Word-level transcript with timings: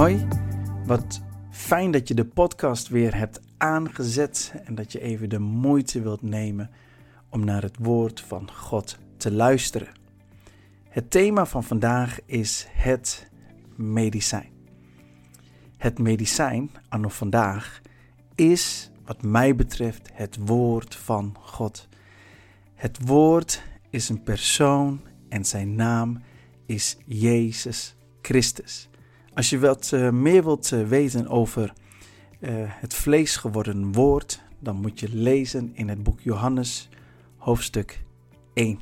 Hoi, 0.00 0.28
wat 0.86 1.20
fijn 1.50 1.90
dat 1.90 2.08
je 2.08 2.14
de 2.14 2.24
podcast 2.24 2.88
weer 2.88 3.16
hebt 3.16 3.40
aangezet 3.56 4.54
en 4.64 4.74
dat 4.74 4.92
je 4.92 5.00
even 5.00 5.28
de 5.28 5.38
moeite 5.38 6.02
wilt 6.02 6.22
nemen 6.22 6.70
om 7.28 7.44
naar 7.44 7.62
het 7.62 7.76
woord 7.80 8.20
van 8.20 8.52
God 8.52 8.98
te 9.16 9.32
luisteren. 9.32 9.88
Het 10.88 11.10
thema 11.10 11.46
van 11.46 11.64
vandaag 11.64 12.18
is 12.26 12.66
het 12.70 13.30
medicijn. 13.76 14.50
Het 15.76 15.98
medicijn, 15.98 16.70
anno 16.88 17.08
vandaag, 17.08 17.80
is 18.34 18.90
wat 19.04 19.22
mij 19.22 19.54
betreft 19.54 20.10
het 20.12 20.36
woord 20.44 20.94
van 20.94 21.36
God. 21.40 21.88
Het 22.74 23.06
woord 23.06 23.62
is 23.90 24.08
een 24.08 24.22
persoon 24.22 25.00
en 25.28 25.44
zijn 25.44 25.74
naam 25.74 26.22
is 26.66 26.96
Jezus 27.06 27.96
Christus. 28.22 28.89
Als 29.40 29.50
je 29.50 29.58
wat 29.58 29.90
uh, 29.94 30.10
meer 30.10 30.44
wilt 30.44 30.70
uh, 30.70 30.88
weten 30.88 31.28
over 31.28 31.72
uh, 32.40 32.50
het 32.66 32.94
vlees 32.94 33.36
geworden 33.36 33.92
woord, 33.92 34.42
dan 34.58 34.76
moet 34.76 35.00
je 35.00 35.08
lezen 35.12 35.70
in 35.74 35.88
het 35.88 36.02
boek 36.02 36.20
Johannes, 36.20 36.88
hoofdstuk 37.36 38.02
1. 38.54 38.80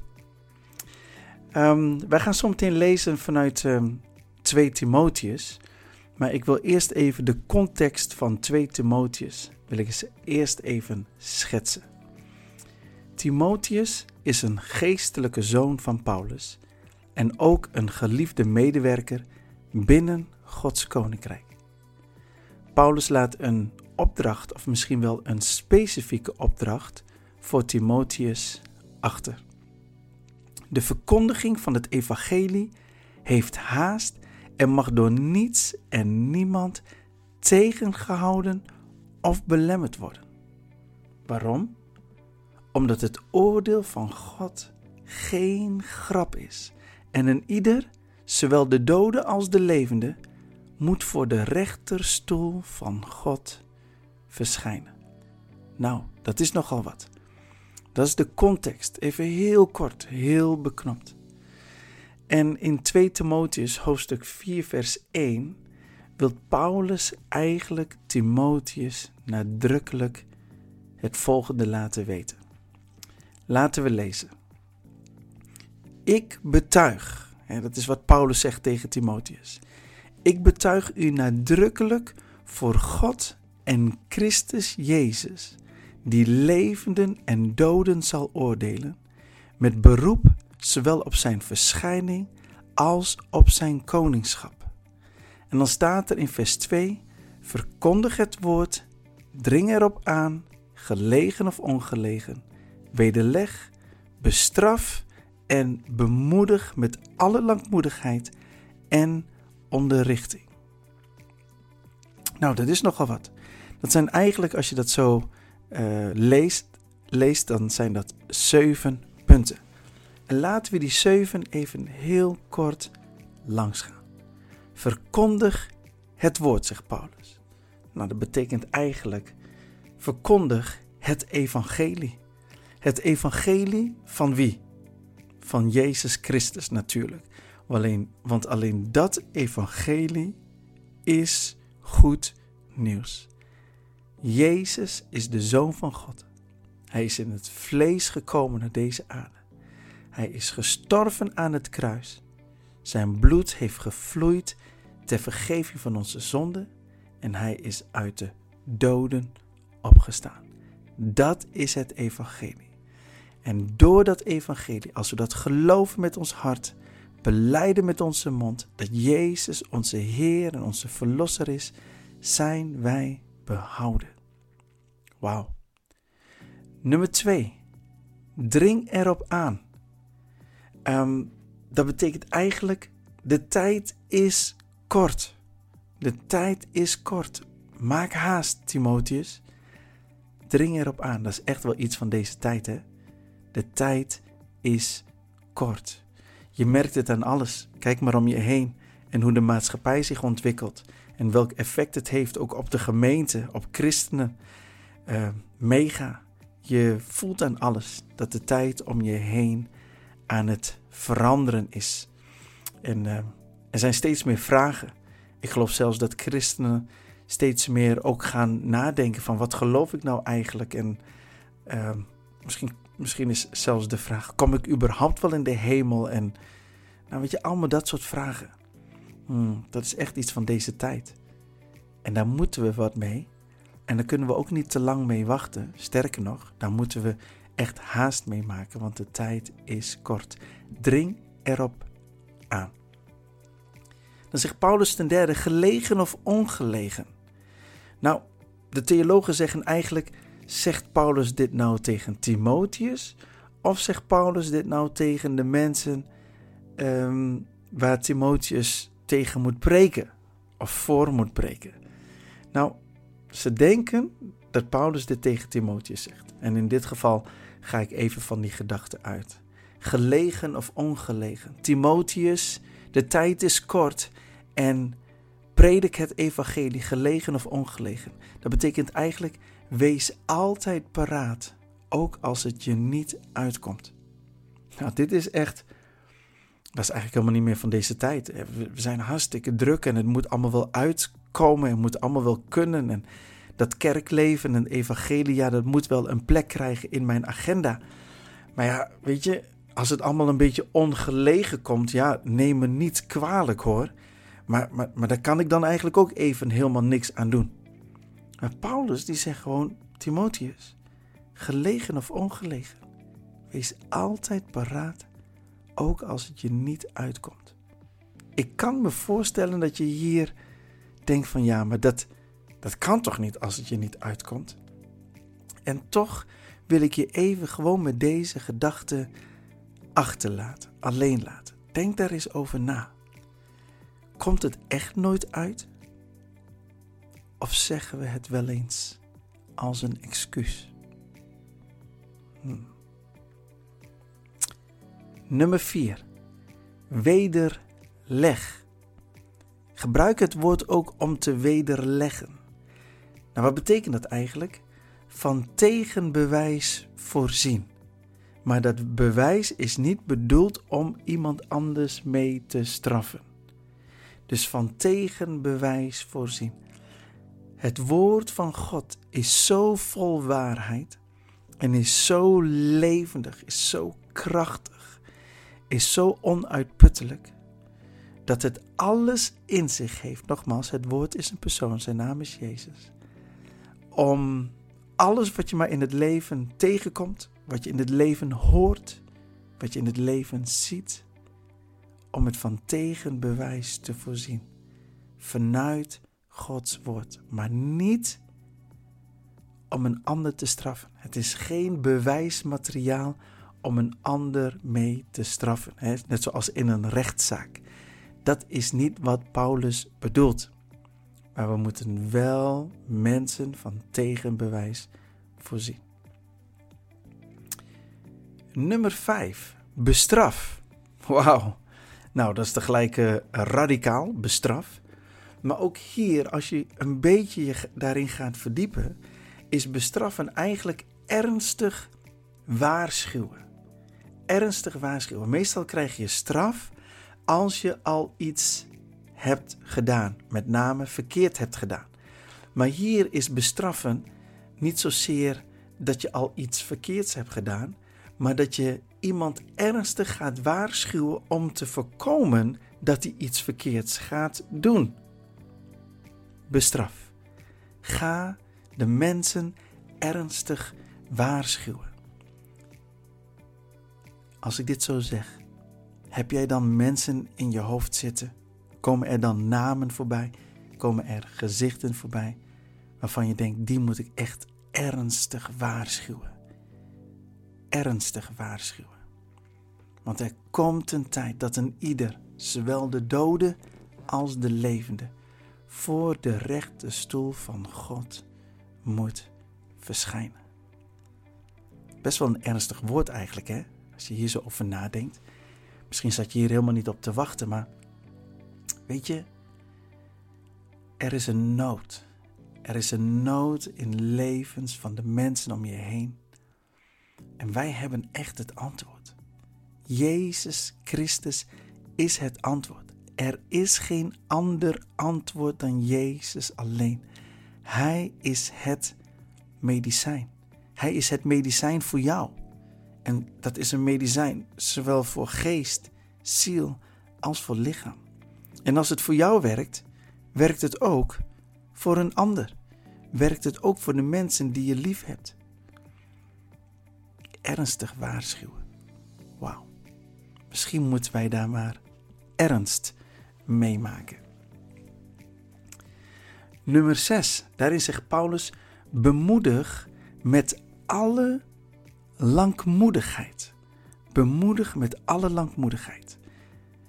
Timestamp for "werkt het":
530.32-530.80, 533.10-533.62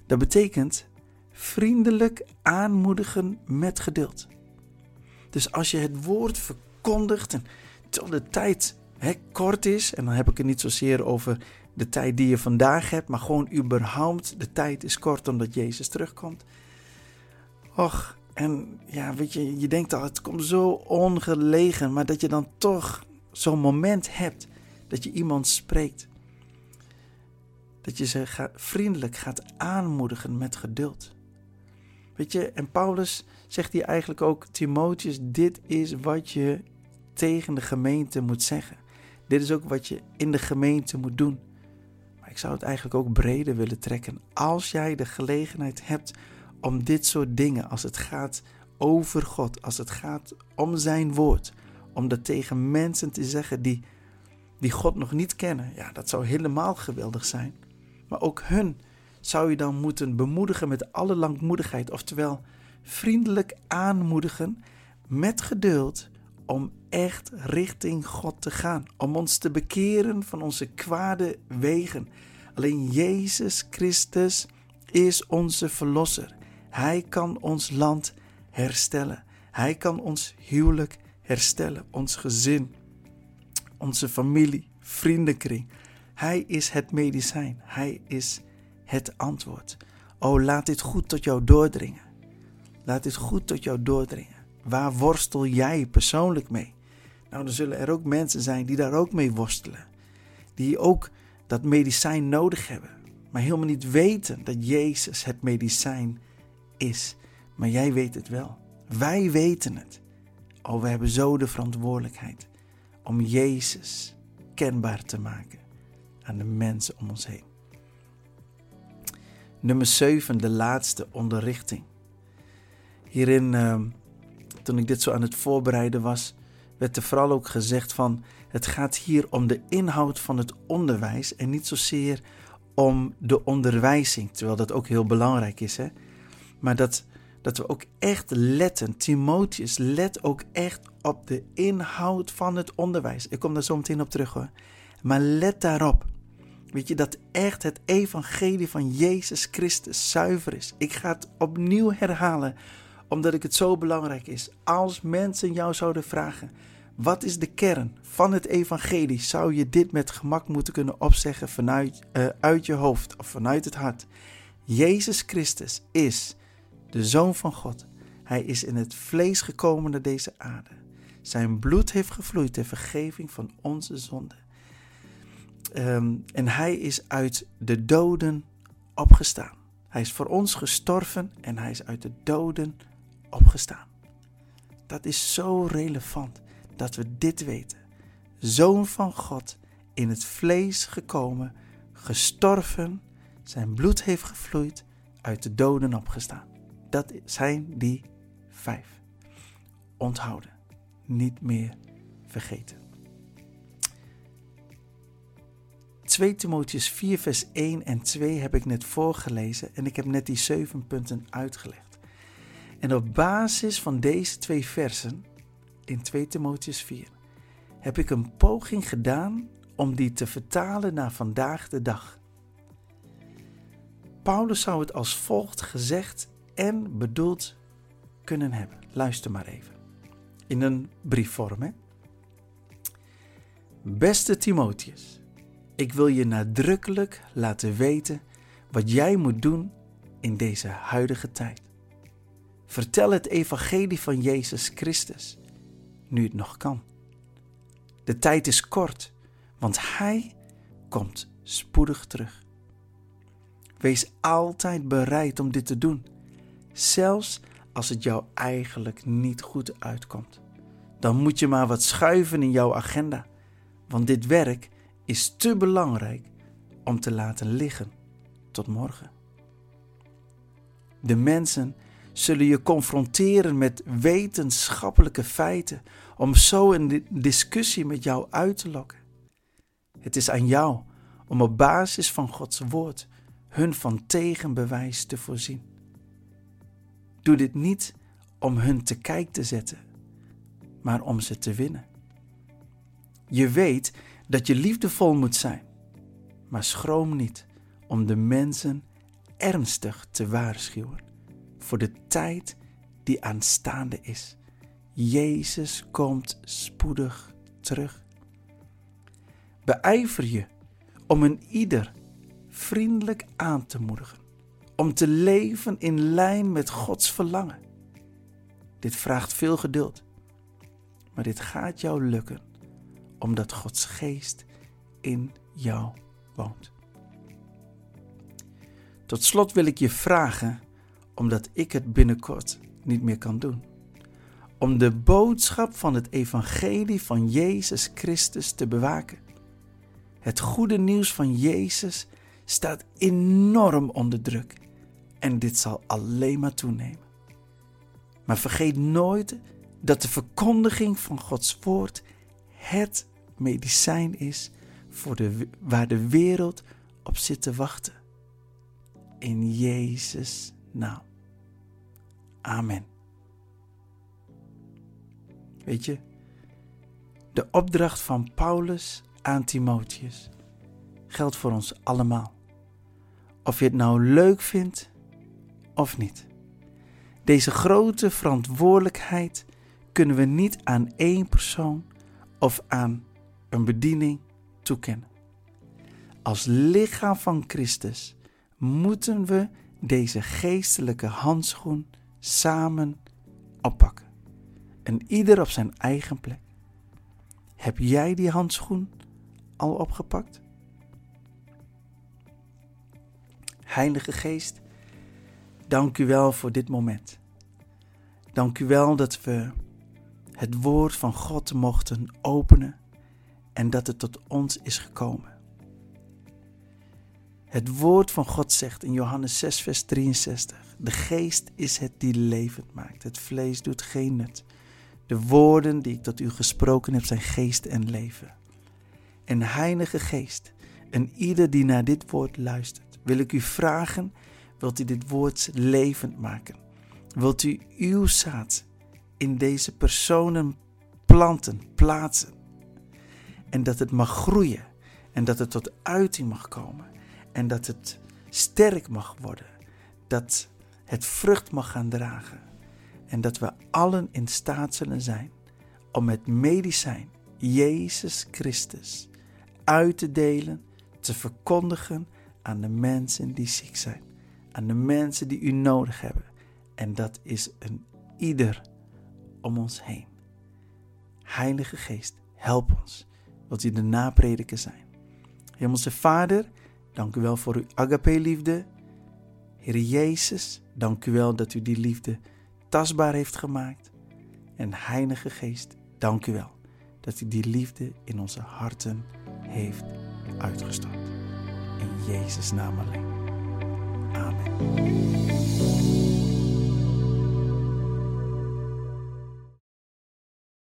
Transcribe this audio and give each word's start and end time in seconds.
Dat 0.06 0.20
betekent 0.20 0.88
vriendelijk 1.32 2.26
aanmoedigen 2.42 3.40
met 3.46 3.80
geduld. 3.80 4.28
Dus 5.30 5.52
als 5.52 5.72
je 5.72 5.78
het 5.78 6.06
woord 6.06 6.38
verkondigt 6.38 7.34
en 7.34 7.44
tot 7.90 8.12
de 8.12 8.24
tijd 8.24 8.78
hè, 8.98 9.14
kort 9.32 9.66
is, 9.66 9.94
en 9.94 10.06
dan 10.06 10.14
heb 10.14 10.30
ik 10.30 10.38
het 10.38 10.46
niet 10.46 10.62
zozeer 10.62 11.06
over 11.06 11.38
de 11.80 11.90
tijd 11.90 12.18
die 12.18 12.28
je 12.28 12.38
vandaag 12.38 12.90
hebt, 12.90 13.10
maar 13.10 13.20
gewoon 13.20 13.50
überhaupt 13.54 14.40
de 14.40 14.52
tijd 14.52 14.84
is 14.84 15.00
kort 15.00 15.28
omdat 15.28 15.54
Jezus 15.54 15.88
terugkomt. 15.88 16.44
Och, 17.76 18.18
en 18.34 18.80
ja, 18.86 19.14
weet 19.14 19.34
je, 19.34 19.60
je 19.60 19.68
denkt 19.68 19.94
al, 19.94 20.04
het 20.04 20.22
komt 20.22 20.44
zo 20.44 20.70
ongelegen, 20.70 21.94
maar 21.94 22.06
dat 22.06 22.22
je 22.22 22.28
dan 22.28 22.48
toch 22.58 23.06
zo'n 23.32 23.60
moment 23.60 24.18
hebt 24.18 24.48
dat 24.88 25.04
je 25.04 25.12
iemand 25.12 25.48
spreekt. 25.48 26.08
Dat 27.82 27.98
je 27.98 28.06
ze 28.06 28.50
vriendelijk 28.56 29.16
gaat 29.16 29.44
aanmoedigen 29.58 30.38
met 30.38 30.56
geduld. 30.56 31.16
Weet 32.16 32.32
je, 32.32 32.52
en 32.52 32.72
Paulus 32.72 33.26
zegt 33.48 33.74
hier 33.74 33.84
eigenlijk 33.84 34.22
ook, 34.22 34.46
Timotheus, 34.46 35.20
dit 35.22 35.62
is 35.66 35.94
wat 35.94 36.30
je 36.30 36.64
tegen 37.14 37.54
de 37.54 37.62
gemeente 37.62 38.22
moet 38.22 38.44
zeggen. 38.44 38.78
Dit 39.28 39.42
is 39.42 39.52
ook 39.52 39.64
wat 39.64 39.88
je 39.88 40.02
in 40.18 40.32
de 40.32 40.38
gemeente 40.38 40.98
moet 40.98 41.18
doen. 41.18 41.40
Ik 42.30 42.38
zou 42.38 42.54
het 42.54 42.64
eigenlijk 42.64 42.96
ook 42.96 43.14
breder 43.14 43.56
willen 43.56 43.80
trekken. 43.80 44.20
Als 44.34 44.72
jij 44.72 44.96
de 44.96 45.06
gelegenheid 45.06 45.88
hebt 45.88 46.14
om 46.62 46.84
dit 46.84 47.06
soort 47.06 47.38
dingen, 47.38 47.70
als 47.70 47.84
het 47.84 47.98
gaat 47.98 48.42
over 48.78 49.22
God, 49.22 49.62
als 49.62 49.78
het 49.78 49.90
gaat 49.90 50.36
om 50.56 50.78
zijn 50.78 51.14
woord, 51.14 51.54
om 51.94 52.08
dat 52.08 52.26
tegen 52.26 52.72
mensen 52.72 53.12
te 53.12 53.24
zeggen 53.24 53.62
die, 53.62 53.84
die 54.60 54.72
God 54.72 54.96
nog 54.96 55.12
niet 55.12 55.36
kennen, 55.36 55.72
ja, 55.76 55.92
dat 55.92 56.10
zou 56.10 56.26
helemaal 56.26 56.76
geweldig 56.76 57.26
zijn. 57.26 57.54
Maar 58.08 58.22
ook 58.22 58.42
hun 58.44 58.78
zou 59.20 59.50
je 59.50 59.56
dan 59.56 59.76
moeten 59.76 60.16
bemoedigen 60.16 60.68
met 60.68 60.92
alle 60.92 61.16
langmoedigheid, 61.16 61.92
oftewel 61.92 62.42
vriendelijk 62.82 63.58
aanmoedigen 63.68 64.64
met 65.08 65.42
geduld 65.42 66.10
om 66.50 66.72
echt 66.90 67.32
richting 67.34 68.06
God 68.08 68.42
te 68.42 68.52
gaan, 68.52 68.86
om 68.98 69.16
ons 69.16 69.38
te 69.38 69.52
bekeren 69.52 70.24
van 70.24 70.42
onze 70.42 70.66
kwade 70.66 71.40
wegen. 71.48 72.08
Alleen 72.54 72.88
Jezus 72.88 73.68
Christus 73.70 74.48
is 74.92 75.26
onze 75.26 75.70
verlosser. 75.70 76.36
Hij 76.70 77.06
kan 77.10 77.42
ons 77.42 77.70
land 77.70 78.14
herstellen. 78.50 79.24
Hij 79.52 79.76
kan 79.76 80.00
ons 80.00 80.36
huwelijk 80.38 80.98
herstellen, 81.22 81.86
ons 81.92 82.16
gezin, 82.16 82.76
onze 83.78 84.10
familie, 84.10 84.68
vriendenkring. 84.80 85.68
Hij 86.14 86.44
is 86.48 86.70
het 86.70 86.92
medicijn. 86.92 87.62
Hij 87.64 88.02
is 88.08 88.42
het 88.86 89.18
antwoord. 89.18 89.78
Oh, 90.20 90.44
laat 90.44 90.66
dit 90.66 90.82
goed 90.82 91.10
tot 91.10 91.24
jou 91.24 91.44
doordringen. 91.44 92.02
Laat 92.84 93.04
dit 93.04 93.16
goed 93.16 93.48
tot 93.48 93.64
jou 93.64 93.82
doordringen. 93.82 94.39
Waar 94.64 94.94
worstel 94.94 95.46
jij 95.46 95.86
persoonlijk 95.86 96.50
mee? 96.50 96.74
Nou, 97.30 97.44
dan 97.44 97.54
zullen 97.54 97.78
er 97.78 97.90
ook 97.90 98.04
mensen 98.04 98.42
zijn 98.42 98.66
die 98.66 98.76
daar 98.76 98.94
ook 98.94 99.14
mee 99.14 99.32
worstelen. 99.32 99.88
Die 100.54 100.78
ook 100.78 101.10
dat 101.48 101.64
medicijn 101.64 102.30
nodig 102.30 102.68
hebben. 102.68 102.90
Maar 103.32 103.42
helemaal 103.42 103.66
niet 103.66 103.92
weten 103.92 104.44
dat 104.44 104.68
Jezus 104.68 105.24
het 105.24 105.42
medicijn 105.42 106.20
is. 106.78 107.16
Maar 107.56 107.70
jij 107.70 107.94
weet 107.94 108.16
het 108.16 108.28
wel. 108.28 108.58
Wij 108.98 109.32
weten 109.32 109.76
het. 109.76 110.02
Oh, 110.62 110.82
we 110.82 110.88
hebben 110.88 111.10
zo 111.10 111.38
de 111.38 111.48
verantwoordelijkheid 111.48 112.48
om 113.04 113.22
Jezus 113.22 114.16
kenbaar 114.54 115.04
te 115.04 115.20
maken 115.20 115.60
aan 116.22 116.38
de 116.38 116.44
mensen 116.44 116.96
om 117.00 117.10
ons 117.10 117.28
heen. 117.28 117.44
Nummer 119.60 119.86
7, 119.86 120.38
de 120.38 120.50
laatste 120.50 121.08
onderrichting. 121.12 121.84
Hierin, 123.04 123.54
uh, 123.54 123.82
toen 124.70 124.78
ik 124.78 124.88
dit 124.88 125.02
zo 125.02 125.12
aan 125.12 125.22
het 125.22 125.36
voorbereiden 125.36 126.02
was, 126.02 126.36
werd 126.78 126.98
er 126.98 127.04
vooral 127.04 127.32
ook 127.32 127.48
gezegd 127.48 127.94
van 127.94 128.24
het 128.48 128.68
gaat 128.68 128.98
hier 128.98 129.26
om 129.30 129.48
de 129.48 129.62
inhoud 129.70 130.20
van 130.20 130.38
het 130.38 130.54
onderwijs 130.68 131.36
en 131.36 131.50
niet 131.50 131.68
zozeer 131.68 132.22
om 132.74 133.14
de 133.18 133.46
onderwijzing, 133.46 134.32
terwijl 134.32 134.58
dat 134.58 134.72
ook 134.72 134.88
heel 134.88 135.06
belangrijk 135.06 135.60
is. 135.60 135.78
Hè? 135.78 135.88
Maar 136.60 136.76
dat, 136.76 137.06
dat 137.42 137.58
we 137.58 137.70
ook 137.70 137.84
echt 138.00 138.32
letten, 138.32 138.98
Timotheus, 138.98 139.78
let 139.78 140.24
ook 140.24 140.44
echt 140.52 140.80
op 141.02 141.28
de 141.28 141.44
inhoud 141.54 142.32
van 142.32 142.56
het 142.56 142.76
onderwijs. 142.76 143.28
Ik 143.28 143.40
kom 143.40 143.54
daar 143.54 143.64
zo 143.64 143.76
meteen 143.76 144.02
op 144.02 144.10
terug 144.10 144.34
hoor. 144.34 144.50
Maar 145.02 145.20
let 145.20 145.62
daarop. 145.62 146.06
Weet 146.72 146.88
je 146.88 146.96
dat 146.96 147.18
echt 147.32 147.64
het 147.64 147.80
evangelie 147.86 148.70
van 148.70 148.92
Jezus 148.92 149.48
Christus 149.52 150.12
zuiver 150.12 150.54
is? 150.54 150.74
Ik 150.78 150.94
ga 150.94 151.10
het 151.14 151.30
opnieuw 151.38 151.92
herhalen, 151.96 152.56
omdat 153.10 153.34
ik 153.34 153.44
het 153.44 153.54
zo 153.54 153.78
belangrijk 153.78 154.28
is. 154.28 154.50
Als 154.64 155.02
mensen 155.02 155.54
jou 155.54 155.74
zouden 155.74 156.04
vragen: 156.04 156.52
wat 156.96 157.24
is 157.24 157.40
de 157.40 157.46
kern 157.46 157.98
van 158.02 158.34
het 158.34 158.48
evangelie? 158.48 159.22
Zou 159.22 159.54
je 159.54 159.70
dit 159.70 159.92
met 159.92 160.12
gemak 160.12 160.48
moeten 160.48 160.74
kunnen 160.74 161.02
opzeggen 161.02 161.50
vanuit 161.50 162.00
uh, 162.14 162.28
uit 162.40 162.66
je 162.66 162.74
hoofd 162.74 163.16
of 163.16 163.28
vanuit 163.28 163.66
het 163.66 163.76
hart? 163.76 164.06
Jezus 164.64 165.24
Christus 165.26 165.82
is 165.92 166.36
de 166.90 167.06
Zoon 167.06 167.36
van 167.36 167.54
God. 167.54 167.86
Hij 168.24 168.44
is 168.44 168.64
in 168.64 168.76
het 168.76 168.96
vlees 168.96 169.42
gekomen 169.42 169.92
naar 169.92 170.02
deze 170.02 170.34
aarde. 170.38 170.70
Zijn 171.22 171.60
bloed 171.60 171.92
heeft 171.92 172.12
gevloeid 172.12 172.54
ter 172.54 172.66
vergeving 172.66 173.32
van 173.32 173.52
onze 173.62 173.98
zonden. 173.98 174.38
Ehm, 175.74 176.16
en 176.34 176.48
hij 176.48 176.76
is 176.76 177.02
uit 177.08 177.46
de 177.58 177.86
doden 177.86 178.44
opgestaan. 178.94 179.58
Hij 179.88 180.02
is 180.02 180.14
voor 180.14 180.26
ons 180.26 180.56
gestorven 180.56 181.32
en 181.42 181.58
hij 181.58 181.72
is 181.72 181.86
uit 181.86 182.02
de 182.02 182.12
doden 182.24 182.76
opgestaan. 183.30 183.88
Dat 184.86 185.06
is 185.06 185.34
zo 185.34 185.64
relevant 185.64 186.42
dat 186.76 186.96
we 186.96 187.18
dit 187.18 187.46
weten. 187.46 187.78
Zoon 188.38 188.88
van 188.88 189.14
God, 189.14 189.58
in 189.94 190.10
het 190.10 190.26
vlees 190.26 190.86
gekomen, 190.86 191.54
gestorven, 191.92 193.02
zijn 193.44 193.74
bloed 193.74 194.04
heeft 194.04 194.24
gevloeid, 194.24 194.86
uit 195.22 195.44
de 195.44 195.56
doden 195.56 195.94
opgestaan. 195.94 196.48
Dat 196.90 197.14
zijn 197.26 197.78
die 197.78 198.04
vijf. 198.50 199.02
Onthouden, 199.98 200.52
niet 201.06 201.42
meer 201.42 201.74
vergeten. 202.26 202.78
2 206.04 206.36
Timotheus 206.36 206.90
4, 206.90 207.20
vers 207.20 207.52
1 207.52 207.86
en 207.86 208.02
2 208.02 208.40
heb 208.40 208.56
ik 208.56 208.66
net 208.66 208.84
voorgelezen 208.84 209.76
en 209.76 209.86
ik 209.86 209.96
heb 209.96 210.06
net 210.06 210.26
die 210.26 210.38
zeven 210.38 210.88
punten 210.88 211.26
uitgelegd. 211.30 211.89
En 212.80 212.96
op 212.96 213.14
basis 213.14 213.82
van 213.82 214.00
deze 214.00 214.38
twee 214.38 214.66
versen 214.66 215.26
in 215.86 216.02
2 216.02 216.28
Timotheus 216.28 216.82
4 216.82 217.08
heb 217.80 217.98
ik 217.98 218.10
een 218.10 218.36
poging 218.38 218.90
gedaan 218.90 219.50
om 219.76 219.96
die 219.96 220.14
te 220.14 220.28
vertalen 220.28 220.94
naar 220.94 221.12
vandaag 221.12 221.70
de 221.70 221.82
dag. 221.82 222.20
Paulus 224.24 224.62
zou 224.62 224.80
het 224.80 224.94
als 224.94 225.18
volgt 225.18 225.62
gezegd 225.62 226.30
en 226.56 226.98
bedoeld 226.98 227.56
kunnen 228.24 228.52
hebben. 228.52 228.78
Luister 228.92 229.32
maar 229.32 229.46
even. 229.46 229.76
In 230.48 230.62
een 230.62 230.90
briefvorm. 231.02 231.62
Hè? 231.62 231.70
Beste 233.82 234.38
Timotheus. 234.38 235.22
Ik 235.76 235.94
wil 235.94 236.08
je 236.08 236.26
nadrukkelijk 236.26 237.22
laten 237.34 237.76
weten 237.76 238.22
wat 238.72 238.92
jij 238.92 239.16
moet 239.16 239.42
doen 239.42 239.72
in 240.20 240.38
deze 240.38 240.68
huidige 240.68 241.32
tijd. 241.32 241.62
Vertel 242.70 243.12
het 243.12 243.28
evangelie 243.28 244.00
van 244.00 244.22
Jezus 244.22 244.72
Christus, 244.76 245.38
nu 246.08 246.24
het 246.24 246.34
nog 246.34 246.58
kan. 246.58 246.82
De 248.04 248.20
tijd 248.20 248.48
is 248.48 248.68
kort, 248.68 249.14
want 249.58 249.98
Hij 249.98 250.36
komt 250.90 251.30
spoedig 251.44 252.06
terug. 252.06 252.44
Wees 253.78 254.12
altijd 254.20 254.88
bereid 254.88 255.40
om 255.40 255.52
dit 255.52 255.66
te 255.66 255.78
doen, 255.78 256.06
zelfs 256.74 257.40
als 257.74 257.90
het 257.90 258.04
jou 258.04 258.24
eigenlijk 258.34 259.06
niet 259.06 259.42
goed 259.42 259.80
uitkomt. 259.80 260.40
Dan 261.00 261.16
moet 261.16 261.40
je 261.40 261.48
maar 261.48 261.68
wat 261.68 261.84
schuiven 261.84 262.44
in 262.44 262.52
jouw 262.52 262.76
agenda, 262.76 263.26
want 263.88 264.08
dit 264.08 264.26
werk 264.26 264.70
is 265.06 265.36
te 265.38 265.58
belangrijk 265.58 266.26
om 266.84 267.00
te 267.00 267.12
laten 267.12 267.54
liggen 267.54 267.92
tot 268.52 268.68
morgen. 268.68 269.12
De 271.00 271.16
mensen 271.16 271.76
zullen 272.20 272.46
je 272.46 272.62
confronteren 272.62 273.58
met 273.58 273.84
wetenschappelijke 273.86 275.24
feiten 275.24 275.82
om 276.18 276.36
zo 276.36 276.74
een 276.74 277.06
discussie 277.10 277.86
met 277.86 278.04
jou 278.04 278.28
uit 278.30 278.58
te 278.58 278.70
lokken. 278.70 278.98
Het 280.00 280.16
is 280.16 280.30
aan 280.30 280.48
jou 280.48 280.80
om 281.28 281.42
op 281.42 281.58
basis 281.58 282.12
van 282.12 282.30
Gods 282.30 282.60
woord 282.60 283.08
hun 283.48 283.74
van 283.74 284.06
tegenbewijs 284.06 285.06
te 285.06 285.18
voorzien. 285.18 285.62
Doe 287.22 287.36
dit 287.36 287.54
niet 287.54 287.94
om 288.40 288.58
hun 288.58 288.84
te 288.84 288.98
kijk 288.98 289.32
te 289.32 289.44
zetten, 289.44 289.78
maar 290.82 291.02
om 291.02 291.20
ze 291.20 291.38
te 291.38 291.54
winnen. 291.54 291.86
Je 293.28 293.50
weet 293.50 293.94
dat 294.28 294.48
je 294.48 294.56
liefdevol 294.56 295.14
moet 295.14 295.36
zijn. 295.36 295.62
Maar 296.50 296.64
schroom 296.64 297.16
niet 297.16 297.46
om 297.88 298.06
de 298.06 298.16
mensen 298.16 298.84
ernstig 299.38 300.08
te 300.12 300.28
waarschuwen. 300.28 301.09
Voor 301.70 301.78
de 301.78 301.92
tijd 302.08 302.56
die 303.04 303.24
aanstaande 303.24 304.00
is. 304.02 304.38
Jezus 304.94 305.86
komt 305.92 306.40
spoedig 306.44 307.34
terug. 307.62 308.04
Beijver 309.64 310.26
je 310.26 310.46
om 311.08 311.24
een 311.24 311.44
ieder 311.50 311.94
vriendelijk 312.48 313.26
aan 313.36 313.66
te 313.66 313.82
moedigen, 313.82 314.18
om 314.76 314.94
te 314.94 315.08
leven 315.08 315.76
in 315.80 316.00
lijn 316.00 316.52
met 316.52 316.70
Gods 316.70 317.12
verlangen. 317.12 317.60
Dit 318.80 318.96
vraagt 318.96 319.34
veel 319.34 319.58
geduld, 319.58 320.04
maar 321.14 321.24
dit 321.24 321.40
gaat 321.40 321.82
jou 321.82 322.04
lukken, 322.06 322.42
omdat 323.20 323.54
Gods 323.54 323.86
geest 323.86 324.46
in 325.02 325.32
jou 325.56 325.92
woont. 326.36 326.72
Tot 329.06 329.24
slot 329.24 329.52
wil 329.52 329.66
ik 329.66 329.78
je 329.78 329.90
vragen, 329.90 330.60
omdat 331.20 331.50
ik 331.54 331.72
het 331.72 331.94
binnenkort 331.94 332.60
niet 332.84 333.02
meer 333.02 333.18
kan 333.18 333.40
doen, 333.40 333.64
om 334.58 334.78
de 334.78 334.92
boodschap 334.92 335.76
van 335.76 335.94
het 335.94 336.12
evangelie 336.12 337.02
van 337.02 337.30
Jezus 337.30 337.92
Christus 337.94 338.52
te 338.52 338.68
bewaken. 338.68 339.18
Het 340.20 340.40
goede 340.40 340.78
nieuws 340.78 341.14
van 341.14 341.36
Jezus 341.36 342.08
staat 342.46 342.86
enorm 342.98 343.90
onder 343.90 344.22
druk 344.22 344.54
en 345.20 345.40
dit 345.40 345.58
zal 345.58 345.82
alleen 345.88 346.40
maar 346.40 346.54
toenemen. 346.54 347.08
Maar 348.26 348.38
vergeet 348.38 348.78
nooit 348.78 349.38
dat 349.82 350.02
de 350.02 350.10
verkondiging 350.10 351.00
van 351.00 351.20
Gods 351.20 351.60
woord 351.62 352.04
het 352.52 353.08
medicijn 353.38 354.20
is 354.20 354.52
voor 354.90 355.16
de, 355.16 355.48
waar 355.60 355.88
de 355.88 356.08
wereld 356.08 356.64
op 357.04 357.18
zit 357.18 357.42
te 357.42 357.54
wachten. 357.54 357.94
In 359.18 359.52
Jezus' 359.52 360.54
naam. 360.72 361.08
Amen. 362.50 362.86
Weet 365.66 365.86
je, 365.86 365.98
de 367.34 367.48
opdracht 367.52 368.00
van 368.00 368.32
Paulus 368.36 369.04
aan 369.22 369.44
Timotheus 369.44 370.30
geldt 371.08 371.36
voor 371.36 371.52
ons 371.52 371.74
allemaal. 371.84 372.34
Of 373.44 373.60
je 373.60 373.66
het 373.66 373.74
nou 373.74 374.04
leuk 374.04 374.42
vindt 374.42 374.90
of 375.76 375.98
niet. 375.98 376.28
Deze 377.24 377.52
grote 377.52 378.10
verantwoordelijkheid 378.10 379.46
kunnen 379.92 380.16
we 380.16 380.26
niet 380.26 380.58
aan 380.64 380.92
één 380.96 381.30
persoon 381.30 381.86
of 382.40 382.62
aan 382.68 383.04
een 383.50 383.66
bediening 383.66 384.20
toekennen. 384.62 385.08
Als 386.22 386.46
lichaam 386.46 387.16
van 387.16 387.44
Christus 387.48 388.16
moeten 388.58 389.26
we 389.26 389.50
deze 389.80 390.22
geestelijke 390.22 391.08
handschoen 391.08 391.88
samen 392.20 393.00
oppakken. 393.62 394.06
En 394.84 395.02
ieder 395.08 395.40
op 395.40 395.50
zijn 395.50 395.78
eigen 395.78 396.20
plek. 396.20 396.40
Heb 397.56 397.78
jij 397.78 398.14
die 398.14 398.30
handschoen 398.30 398.92
al 399.56 399.74
opgepakt? 399.74 400.42
Heilige 403.64 404.12
Geest, 404.12 404.62
dank 405.68 405.98
u 405.98 406.06
wel 406.06 406.32
voor 406.32 406.52
dit 406.52 406.70
moment. 406.70 407.20
Dank 408.34 408.60
u 408.60 408.66
wel 408.66 408.96
dat 408.96 409.22
we 409.22 409.52
het 410.32 410.62
woord 410.62 410.96
van 410.96 411.14
God 411.14 411.54
mochten 411.54 412.16
openen 412.22 412.76
en 413.54 413.70
dat 413.70 413.88
het 413.88 414.00
tot 414.00 414.20
ons 414.28 414.58
is 414.58 414.78
gekomen. 414.78 415.39
Het 417.50 417.78
woord 417.78 418.12
van 418.12 418.26
God 418.26 418.52
zegt 418.52 418.84
in 418.84 418.94
Johannes 418.94 419.40
6, 419.40 419.62
vers 419.62 419.84
63: 419.84 420.76
De 420.78 420.92
geest 420.92 421.52
is 421.56 421.78
het 421.78 421.92
die 421.98 422.14
levend 422.14 422.74
maakt, 422.74 423.04
het 423.04 423.18
vlees 423.18 423.62
doet 423.62 423.82
geen 423.82 424.16
nut. 424.16 424.44
De 425.06 425.20
woorden 425.20 425.80
die 425.80 425.94
ik 425.94 426.04
tot 426.04 426.20
u 426.20 426.30
gesproken 426.30 426.94
heb 426.94 427.06
zijn 427.06 427.22
geest 427.22 427.66
en 427.66 427.90
leven. 427.90 428.36
En 429.26 429.42
Heilige 429.42 430.00
Geest, 430.00 430.54
en 430.90 431.12
ieder 431.16 431.50
die 431.50 431.66
naar 431.66 431.84
dit 431.84 432.12
woord 432.12 432.38
luistert, 432.38 433.00
wil 433.04 433.18
ik 433.18 433.32
u 433.32 433.42
vragen: 433.42 434.14
wilt 434.60 434.80
u 434.80 434.84
dit 434.84 435.10
woord 435.10 435.50
levend 435.54 436.20
maken? 436.20 436.56
Wilt 437.16 437.44
u 437.44 437.60
uw 437.78 438.06
zaad 438.06 438.64
in 439.18 439.38
deze 439.38 439.76
personen 439.76 440.56
planten, 441.06 441.62
plaatsen? 441.76 442.34
En 443.50 443.64
dat 443.64 443.80
het 443.80 443.92
mag 443.92 444.10
groeien 444.10 444.66
en 445.12 445.24
dat 445.24 445.40
het 445.40 445.52
tot 445.52 445.72
uiting 445.84 446.30
mag 446.30 446.48
komen 446.48 446.98
en 447.40 447.48
dat 447.48 447.68
het 447.68 448.00
sterk 448.30 448.90
mag 448.90 449.16
worden, 449.20 449.46
dat 450.08 450.50
het 450.86 451.06
vrucht 451.06 451.52
mag 451.52 451.72
gaan 451.72 451.90
dragen 451.90 452.40
en 453.06 453.22
dat 453.22 453.38
we 453.38 453.52
allen 453.72 454.08
in 454.12 454.28
staat 454.28 454.76
zullen 454.76 455.02
zijn 455.02 455.32
om 455.92 456.10
het 456.10 456.28
medicijn 456.28 457.10
Jezus 457.38 458.28
Christus 458.32 459.10
uit 459.64 459.98
te 459.98 460.12
delen, 460.12 460.64
te 461.00 461.14
verkondigen 461.14 462.08
aan 462.42 462.62
de 462.62 462.70
mensen 462.70 463.34
die 463.34 463.48
ziek 463.48 463.76
zijn, 463.76 464.02
aan 464.52 464.68
de 464.68 464.74
mensen 464.74 465.28
die 465.28 465.40
u 465.40 465.52
nodig 465.52 466.02
hebben. 466.02 466.26
En 466.76 466.94
dat 466.94 467.20
is 467.24 467.50
een 467.60 467.86
ieder 468.18 468.62
om 469.42 469.58
ons 469.58 469.84
heen. 469.84 470.06
Heilige 471.24 471.78
Geest, 471.78 472.16
help 472.36 472.80
ons, 472.80 473.08
wilt 473.48 473.64
u 473.64 473.72
de 473.72 473.84
naprediker 473.84 474.58
zijn. 474.58 474.84
Hemelse 475.58 475.92
Vader, 475.92 476.50
dank 477.00 477.16
u 477.16 477.22
wel 477.22 477.38
voor 477.38 477.56
uw 477.56 477.66
agape-liefde. 477.74 478.66
Heer 479.58 479.78
Jezus, 479.78 480.62
dank 480.74 481.06
u 481.06 481.12
wel 481.12 481.36
dat 481.36 481.54
u 481.54 481.62
die 481.62 481.78
liefde 481.78 482.20
tastbaar 482.70 483.14
heeft 483.14 483.36
gemaakt. 483.36 483.92
En 484.56 484.74
Heilige 484.74 485.30
Geest, 485.30 485.76
dank 485.98 486.26
u 486.26 486.34
wel 486.34 486.52
dat 487.00 487.22
u 487.22 487.28
die 487.28 487.46
liefde 487.46 487.92
in 488.04 488.20
onze 488.20 488.42
harten 488.42 489.04
heeft 489.42 489.84
uitgestort. 490.38 490.94
In 491.80 492.14
Jezus' 492.14 492.52
naam 492.52 492.80
alleen. 492.80 493.06
Amen. 494.14 495.29